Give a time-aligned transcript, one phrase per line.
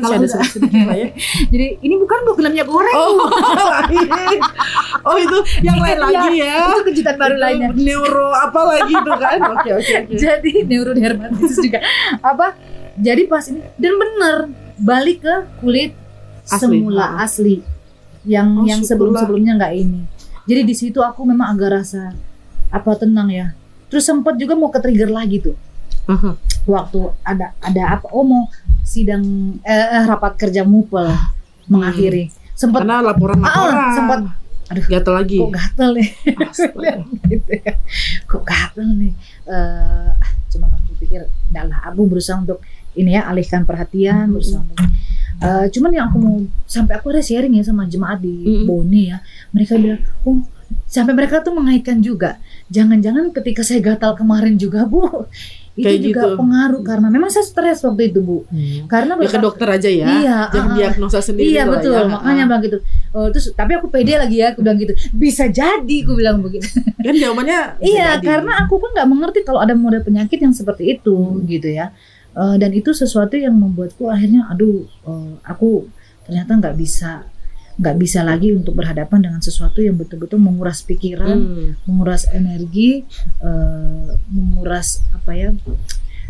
[0.00, 1.08] Kalau ada sedikit lah ya.
[1.52, 2.94] Jadi ini bukan bu filmnya goreng.
[2.94, 3.26] Oh,
[5.08, 6.72] oh itu yang lain lagi ya.
[6.72, 7.68] Itu kejutan baru Itu lainnya.
[7.72, 9.38] Neuro apa lagi itu kan?
[9.56, 10.14] Oke oke oke.
[10.16, 11.78] Jadi neurodermatitis juga
[12.20, 12.56] apa?
[12.96, 14.36] Jadi pas ini dan bener
[14.76, 15.92] balik ke kulit
[16.46, 16.60] Asli.
[16.80, 17.60] semula asli
[18.24, 20.00] yang Oh, yang sebelum sebelumnya nggak ini.
[20.46, 22.14] Jadi di situ aku memang agak rasa
[22.70, 23.46] apa tenang ya.
[23.86, 25.54] Terus sempat juga mau ke trigger lagi tuh
[26.10, 26.34] Aha.
[26.66, 28.06] Waktu ada ada apa?
[28.10, 28.50] Oh mau
[28.82, 29.22] sidang
[29.60, 31.10] eh, eh, rapat kerja mupel
[31.64, 32.30] mengakhiri.
[32.52, 33.74] Sempat Karena laporan-laporan.
[33.74, 34.20] Ah, sempat
[34.66, 35.38] aduh gatal lagi.
[35.38, 36.08] kok gatel nih
[37.30, 37.72] gitu ya.
[38.26, 39.12] kok gatel nih
[39.46, 40.10] eh
[40.50, 42.58] cuman aku pikir enggak lah aku berusaha untuk
[42.92, 44.32] ini ya alihkan perhatian Mhm.
[44.32, 44.78] berusaha untuk
[45.36, 48.64] Eh, cuman yang aku mau sampai aku ada sharing ya sama jemaat di Mhm.
[48.64, 49.18] Bone ya
[49.52, 50.42] mereka bilang oh
[50.82, 55.28] sampai mereka tuh mengaitkan juga jangan-jangan ketika saya gatal kemarin juga bu
[55.76, 56.36] itu Kayak juga gitu.
[56.40, 58.88] pengaruh karena memang saya stres waktu itu bu Hmm.
[58.88, 60.06] karena Ya ke dokter aja ya.
[60.08, 60.76] Iya, Jangan ah, ah.
[60.76, 62.08] diagnosa sendiri Iya lah betul, ya.
[62.08, 62.48] makanya Ah.
[62.48, 62.78] bilang gitu.
[63.12, 64.92] Oh, terus tapi aku pede lagi ya, aku bilang gitu.
[65.12, 66.64] Bisa jadi, aku bilang begitu.
[67.04, 68.24] Kan jawabannya iya, jadi.
[68.24, 71.44] karena aku pun nggak mengerti kalau ada model penyakit yang seperti itu, Hmm.
[71.44, 71.92] gitu ya.
[72.32, 75.88] Eh, dan itu sesuatu yang membuatku akhirnya, aduh, eh, aku
[76.22, 77.24] ternyata nggak bisa,
[77.76, 81.70] nggak bisa lagi untuk berhadapan dengan sesuatu yang betul-betul menguras pikiran, Hmm.
[81.84, 83.04] menguras energi,
[83.40, 85.52] eh, menguras apa ya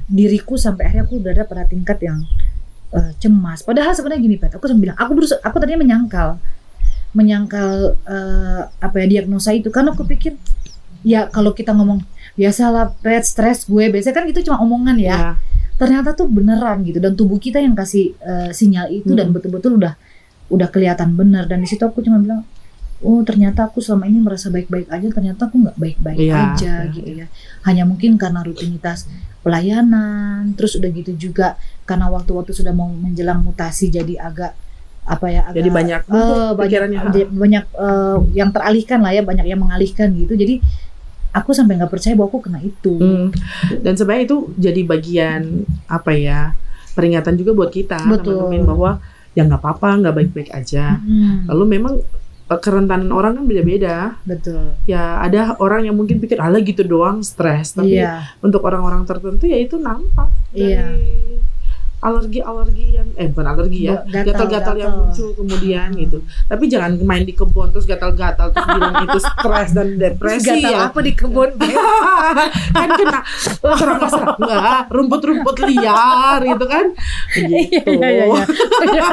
[0.06, 2.22] diriku sampai akhirnya aku berada pada tingkat yang
[2.94, 3.62] eh, cemas.
[3.62, 6.38] Padahal sebenarnya gini Pet, aku bilang, aku berusaha, aku tadinya menyangkal,
[7.12, 10.38] menyangkal eh, apa ya diagnosa itu karena aku pikir
[11.03, 12.03] ya kalau kita ngomong
[12.34, 15.09] biasalah Pet stres gue biasanya kan itu cuma omongan ya.
[15.09, 15.31] Ya.
[15.76, 19.34] Ternyata tuh beneran gitu dan tubuh kita yang kasih eh, sinyal itu dan Hmm.
[19.34, 19.94] betul-betul udah
[20.46, 22.42] udah kelihatan bener dan di situ aku cuma bilang
[22.98, 26.92] oh ternyata aku selama ini merasa baik-baik aja ternyata aku nggak baik-baik Iya, aja iya,
[26.92, 27.26] gitu ya
[27.62, 29.04] hanya mungkin karena rutinitas
[29.44, 34.52] pelayanan terus udah gitu juga karena waktu-waktu sudah mau menjelang mutasi jadi agak
[35.06, 36.98] apa ya agak Jadi banyak eh, numpuk banyak pikirannya.
[37.06, 40.58] banyak, banyak, eh, yang teralihkan lah ya banyak yang mengalihkan gitu jadi
[41.30, 43.28] aku sampai nggak percaya bahwa aku kena itu Hmm.
[43.80, 45.42] Dan sebenarnya itu jadi bagian
[45.86, 46.40] apa ya
[46.92, 48.50] peringatan juga buat kita Betul.
[48.50, 48.90] teman-teman bahwa
[49.36, 50.97] ya nggak apa-apa nggak baik-baik aja.
[50.97, 51.94] Hmm, Lalu memang
[52.48, 54.16] eh, kerentanan orang kan beda-beda.
[54.24, 59.04] betul Ya ada orang yang mungkin pikir ala gitu doang stres, tapi iya untuk orang-orang
[59.04, 60.88] tertentu ya itu nampak dari Iya.
[62.06, 65.99] Alergi-alergi yang eh bukan alergi ya, Gatal- gatal-gatal yang muncul kemudian Hmm.
[65.99, 66.19] gitu.
[66.44, 70.78] Tapi jangan main di kebun terus gatal-gatal terus bilang itu stres dan depresi gatal ya.
[70.87, 71.50] apa di kebun
[72.77, 73.21] kan kena
[73.72, 76.87] serang-serang enggak rumput-rumput liar gitu kan
[77.33, 78.44] begitu Iya, iya, iya.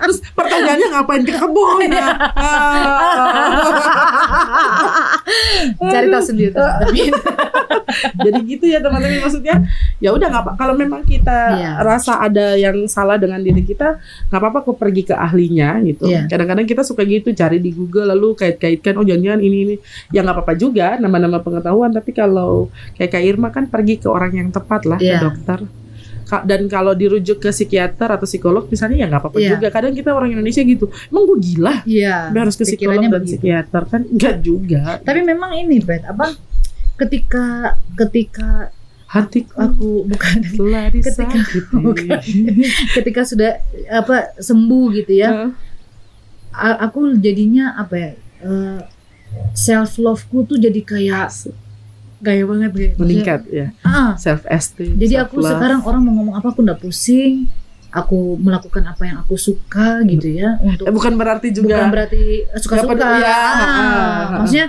[0.00, 2.16] terus pertanyaannya ngapain ke kebun nah,
[5.84, 7.00] cari tahu sendiri tapi
[8.18, 9.56] jadi gitu ya teman-teman maksudnya
[9.98, 11.70] ya udah nggak apa kalau memang kita Iya.
[11.84, 16.24] Rasa ada yang salah dengan diri kita nggak apa-apa kok pergi ke ahlinya gitu Iya.
[16.26, 19.74] kadang-kadang kita suka gitu cari di Google lalu kait-kaitkan oh jangan-jangan ini ini
[20.08, 24.32] ya nggak apa-apa juga nama-nama pengetahuan tapi kalau kayak Kak Irma kan pergi ke orang
[24.32, 25.12] yang tepat lah Iya.
[25.14, 25.60] ke dokter
[26.24, 29.50] Ka- dan kalau dirujuk ke psikiater atau psikolog misalnya ya nggak apa-apa Iya.
[29.54, 33.08] juga kadang kita orang Indonesia gitu emang gue gila iya Gue harus ke psikolog pikirannya
[33.10, 33.32] dan begitu.
[33.36, 36.32] psikiater kan enggak juga tapi memang ini Bet apa
[36.94, 37.44] ketika
[37.94, 38.72] ketika
[39.14, 41.46] hatiku aku bukan telah Ketika-
[41.86, 42.18] bukan.
[42.92, 45.54] ketika sudah apa sembuh gitu ya.
[46.50, 48.10] A- aku jadinya apa ya
[49.52, 51.30] self loveku tuh jadi kayak
[52.18, 53.66] gaya banget gitu meningkat ya.
[53.80, 54.14] Ah.
[54.16, 57.46] Self esteem jadi aku sekarang orang mau ngomong apa aku nggak pusing.
[57.94, 60.58] Aku melakukan apa yang aku suka gitu ya.
[60.58, 62.22] Untuk eh, bukan berarti juga bukan berarti
[62.58, 62.90] suka-suka.
[62.98, 63.30] ya.
[63.30, 64.24] Ah, Ah, ah.
[64.42, 64.66] maksudnya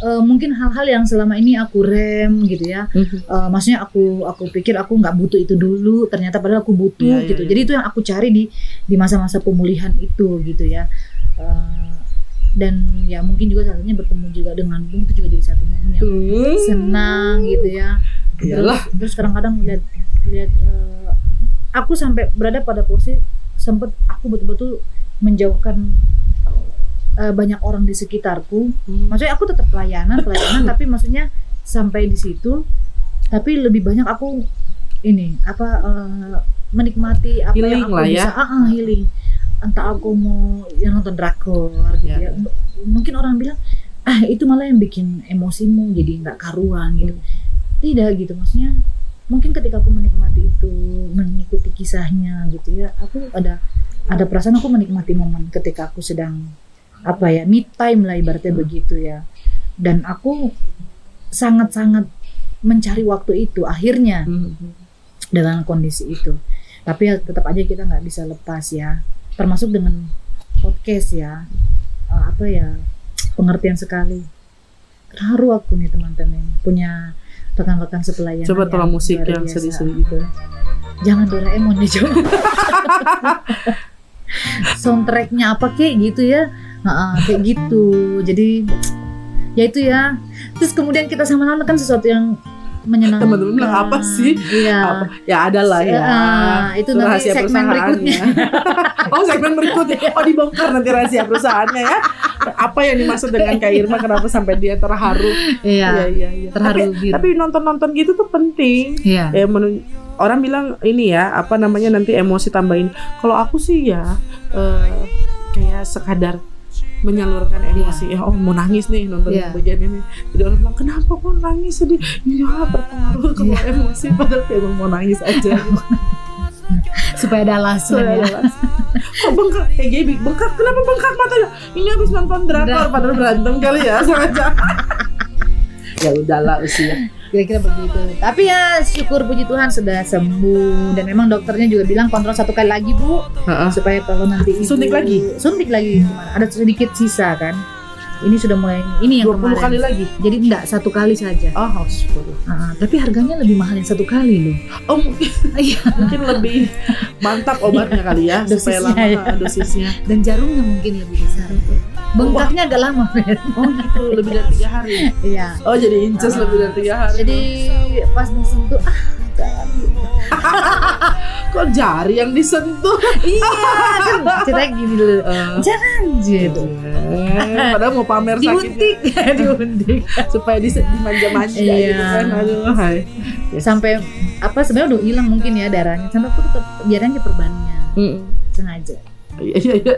[0.00, 3.16] eh, mungkin hal-hal yang selama ini aku rem gitu ya Mhm.
[3.24, 7.18] Eh, maksudnya aku aku pikir aku nggak butuh itu dulu ternyata padahal aku butuh Iya,
[7.20, 7.48] iya, gitu iya.
[7.48, 8.42] jadi itu yang aku cari di
[8.82, 10.88] di masa-masa pemulihan itu gitu ya
[11.36, 11.94] Eh,
[12.52, 12.74] dan
[13.06, 16.56] ya mungkin juga satunya bertemu juga dengan Bung itu juga jadi satu momen yang Hmm.
[16.60, 17.96] senang gitu ya
[18.36, 18.80] Iyalah.
[18.82, 19.80] terus, terus kadang-kadang lihat
[20.26, 21.10] lihat eh,
[21.70, 23.20] aku sampai berada pada posisi
[23.54, 24.80] sempet aku betul-betul
[25.18, 25.92] menjauhkan
[27.20, 29.06] eh, banyak orang di sekitarku Hmm.
[29.06, 31.28] maksudnya aku tetap pelayanan pelayanan tapi maksudnya
[31.62, 32.64] sampai di situ
[33.28, 34.42] tapi lebih banyak aku
[35.02, 36.36] ini apa eh,
[36.70, 38.14] menikmati apa Healing yang aku lah ya.
[38.16, 39.04] bisa ah, ah, healing
[39.60, 40.40] entah aku mau
[40.74, 41.68] yang nonton drakor
[41.98, 42.16] gitu Ya.
[42.18, 42.54] ya M-
[42.86, 43.58] mungkin orang bilang
[44.02, 47.24] ah itu malah yang bikin emosimu jadi nggak karuan gitu Hmm.
[47.78, 48.72] tidak gitu maksudnya
[49.26, 50.72] mungkin ketika aku menikmati itu
[51.10, 53.60] mengikuti kisahnya gitu ya aku ada
[54.06, 56.50] ada perasaan aku menikmati momen ketika aku sedang
[57.02, 58.60] apa ya me time lah ibaratnya Hmm.
[58.60, 59.24] begitu ya.
[59.74, 60.52] Dan aku
[61.28, 62.04] sangat-sangat
[62.60, 64.52] mencari waktu itu akhirnya Hmm.
[65.28, 66.36] dengan kondisi itu.
[66.82, 69.00] Tapi ya tetap aja kita nggak bisa lepas ya.
[69.34, 70.10] Termasuk dengan
[70.58, 71.44] podcast ya.
[72.06, 72.76] Eh, apa ya
[73.32, 74.26] pengertian sekali.
[75.10, 77.14] Terharu aku nih teman-teman punya
[77.50, 80.18] rekan-rekan sepelayanan Coba tolong musik yang sedih-sedih gitu.
[81.00, 82.12] jangan Doraemon ya coba
[84.76, 86.48] soundtracknya apa kayak gitu ya
[87.26, 87.84] Kayak gitu
[88.24, 88.48] jadi
[89.52, 90.14] ya itu ya
[90.56, 92.38] terus kemudian kita sama-sama kan sesuatu yang
[92.80, 94.32] menyenangkan Teman-teman bilang, "Apa sih?
[94.48, 95.04] iya Apa?
[95.28, 96.00] Ya ada lah ya.
[96.00, 98.20] Ah, itu nanti rahasia segmen berikutnya.
[99.12, 99.98] oh segmen berikutnya.
[100.16, 101.98] Oh dibongkar nanti rahasia perusahaannya ya.
[102.56, 105.28] Apa yang dimaksud dengan Kak Irma kenapa sampai dia terharu?
[105.60, 106.48] iya iya iya.
[106.48, 107.12] terharu Tapi, gitu.
[107.12, 108.96] tapi nonton-nonton gitu tuh penting.
[109.04, 109.84] iya Ya menun-
[110.16, 112.88] orang bilang ini ya apa namanya nanti emosi tambahin.
[113.20, 114.16] Kalau aku sih ya
[114.56, 115.04] eh,
[115.52, 116.40] kayak sekadar
[117.00, 119.50] menyalurkan emosi ya oh mau nangis nih nonton Iya.
[119.50, 120.00] bagian ini
[120.30, 123.60] jadi orang bilang kenapa kok nangis sedih iya berpengaruh kalau Iya.
[123.70, 125.54] emosi padahal kayak mau nangis aja
[127.16, 128.40] supaya ada alasan Soalnya ya.
[128.90, 129.66] Kok bengkak?
[129.74, 130.50] Kayak Gaby, bengkak.
[130.54, 131.48] Kenapa bengkak matanya?
[131.72, 132.88] Ini habis nonton drakor Drakor.
[132.90, 134.46] padahal berantem kali ya sengaja.
[136.02, 136.94] ya udahlah usia.
[137.30, 137.98] Kira-kira begitu.
[138.18, 140.98] Tapi ya syukur puji Tuhan sudah sembuh.
[140.98, 143.22] Dan memang dokternya juga bilang kontrol satu kali lagi bu.
[143.46, 143.70] Heeh.
[143.70, 145.38] supaya kalau nanti ibu Suntik lagi?
[145.38, 146.02] suntik lagi.
[146.36, 147.79] Ada sedikit sisa kan
[148.20, 150.04] ini sudah mulai ini yang 20 kemarin kali lagi.
[150.18, 152.36] jadi enggak satu kali saja Oh, harus sepuluh.
[152.44, 154.56] Ah, tapi harganya lebih mahal yang satu kali loh
[154.86, 156.68] Oh, mungkin, iya mungkin lebih
[157.18, 159.18] mantap obatnya kali ya supaya Dosisnya lama ya.
[159.22, 159.90] ah, dosisnya.
[160.04, 161.48] dan jarumnya mungkin lebih besar
[162.10, 163.04] bengkaknya agak lama.
[163.54, 164.94] Oh gitu, lebih dari tiga hari.
[165.22, 166.42] iya Oh jadi incus Ah.
[166.42, 167.14] lebih dari tiga hari.
[167.18, 167.38] jadi
[168.10, 168.98] pas mensentuh ah
[171.50, 172.98] kok jari yang disentuh?
[173.20, 173.50] iya
[174.00, 176.62] kan ceritanya gini dulu Eh, jangan gitu
[177.10, 178.96] eh, padahal mau pamer sakitnya diuntik
[179.38, 181.74] diuntik supaya dis- dimanja-manja Iya.
[181.86, 182.24] gitu kan.
[182.36, 182.96] Aduh, hai.
[183.56, 183.98] sampai
[184.38, 188.16] apa sebenarnya udah hilang mungkin ya darahnya sampai aku tetap biarin aja perbannya Mm.
[188.50, 188.96] sengaja
[189.36, 189.94] Iya iya iya.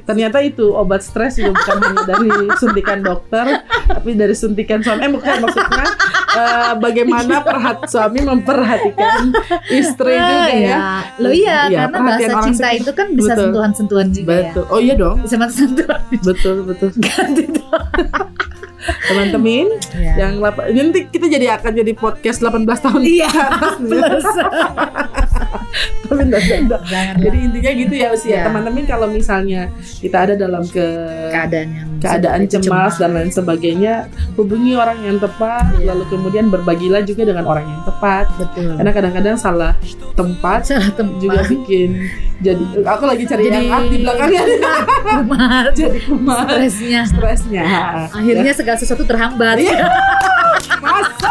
[0.00, 3.42] Ternyata itu obat stres juga bukan hanya dari suntikan dokter,
[3.84, 5.02] tapi dari suntikan suami.
[5.02, 5.82] Eh bukan maksudnya
[6.34, 9.30] eh, bagaimana perhat suami memperhatikan
[9.70, 10.78] istri juga ya.
[11.18, 14.64] lo iya, Iya, karena bahasa orang cinta itu kan bisa sentuhan-sentuhan juga ya Betul.
[14.68, 15.16] Oh iya dong.
[15.22, 16.90] bisa sentuhan Betul betul.
[17.04, 17.44] ganti
[18.84, 19.66] Teman-teman
[19.96, 20.12] ya.
[20.20, 23.80] yang nanti kita jadi akan jadi podcast 18 tahun iya nih.
[23.80, 24.26] plus
[26.04, 26.80] Tapi enggak, enggak,
[27.16, 28.42] Jadi intinya gitu ya usia Iya.
[28.46, 29.68] teman-teman kalau misalnya
[29.98, 30.86] kita ada dalam ke
[31.28, 35.90] keadaan yang keadaan itu, cemas dan lain sebagainya hubungi orang yang tepat Iya.
[35.90, 38.26] lalu kemudian berbagilah juga dengan orang yang tepat.
[38.36, 38.76] Betul.
[38.76, 39.72] Karena kadang-kadang salah
[40.12, 41.16] tempat salah tempat.
[41.16, 42.06] juga bikin
[42.38, 44.42] jadi aku lagi cari Jadi- yang up di belakangnya.
[45.02, 47.00] kumat jadi kumat stresnya.
[47.04, 47.62] Stresnya.
[48.10, 49.56] Akhirnya segala sesuatu terhambat.
[50.84, 51.23] Masa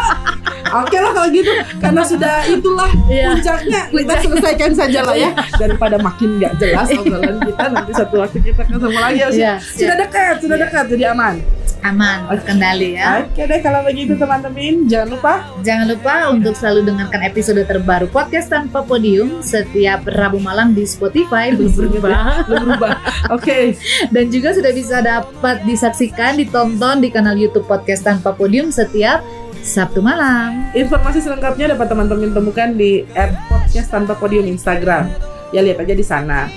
[0.75, 3.27] Oke lah kalau gitu karena sudah itulah Iya.
[3.31, 3.81] puncaknya.
[3.89, 5.29] Kita selesaikan saja lah ya.
[5.53, 9.95] Daripada makin nggak jelas obrolan kita nanti satu waktu kita ketemu lagi ya Iya, sudah
[9.97, 11.35] dekat sudah dekat jadi aman.
[11.83, 13.27] Aman terkendali ya.
[13.27, 15.33] Oke deh kalau begitu teman-teman jangan lupa.
[15.61, 21.51] Jangan lupa untuk selalu dengarkan episode terbaru podcast tanpa podium setiap Rabu malam di Spotify.
[21.51, 22.47] Belum berubah.
[22.47, 22.91] Belum berubah.
[23.29, 23.75] Oke,
[24.09, 29.19] dan juga sudah bisa dapat disaksikan ditonton di kanal YouTube podcast tanpa podium setiap
[29.63, 30.67] Sabtu malam.
[30.75, 33.07] informasi selengkapnya dapat teman-teman temukan di
[33.47, 35.07] @podcast tanpa podium Instagram.
[35.55, 36.51] Ya lihat aja di sana.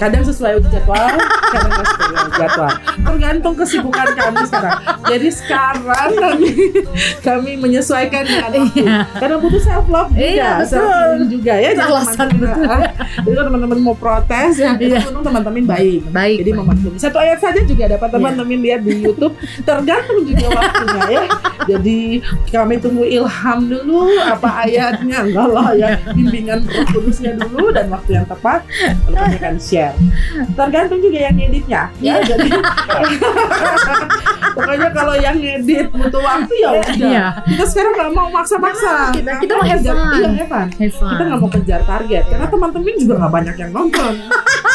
[0.00, 1.20] Kadang sesuai jadwal,
[1.52, 2.72] kadang sesuai jadwal.
[3.04, 4.76] Tergantung kesibukan kami sekarang.
[5.06, 6.50] Jadi sekarang kami
[7.20, 8.82] kami menyesuaikan dengan waktu.
[8.82, 8.98] Iya.
[9.14, 11.70] Karena butuh self love juga, Iya, self healing juga ya.
[11.72, 12.80] Jadi Alasan teman-teman- betul.
[13.16, 14.98] Jadi kalau teman-teman mau protes ya, Iya.
[15.00, 16.00] itu teman-teman baik.
[16.10, 16.36] Baik.
[16.42, 18.14] Jadi memaklumi satu ayat saja juga dapat Iya.
[18.14, 19.34] teman-teman lihat di YouTube.
[19.62, 21.22] Tergantung juga waktunya ya.
[21.66, 21.98] Jadi
[22.48, 28.10] kami tunggu ilham dulu apa ayatnya enggak lah ya bimbingan Roh Kudusnya dulu dan waktu
[28.14, 28.62] yang tepat
[29.04, 29.94] lalu kami akan share.
[30.52, 32.14] Tergantung juga yang ngeditnya ya.
[32.16, 32.24] Iya.
[32.26, 32.48] Jadi
[34.55, 36.93] pokoknya kalau yang ngedit butuh waktu ya udah.
[36.93, 37.25] Iya.
[37.45, 39.11] Kita sekarang nggak mau maksa-maksa.
[39.11, 40.13] Kita- kita mau have Kejar- fun.
[40.13, 41.09] Iya, have fun Have fun.
[41.09, 44.13] kita nggak mau kejar target karena teman-teman juga nggak banyak yang nonton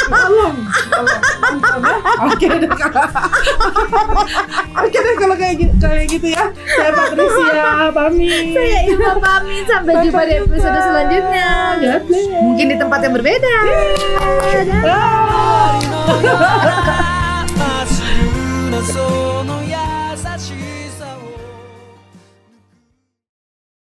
[0.06, 0.54] tolong
[0.86, 3.02] tolong nonton ya oke deh kalau
[4.78, 9.92] oke deh kalau kayak gitu kayak gitu ya saya Patricia pamit Saya Ilma pamit sampai
[10.00, 11.48] jumpa di episode selanjutnya.
[11.76, 12.26] God bless.
[12.38, 13.54] Mungkin di tempat yang berbeda.
[14.46, 14.82] Dadah.
[14.86, 15.74] Ah.
[17.56, 19.39] まっすぐなその優しい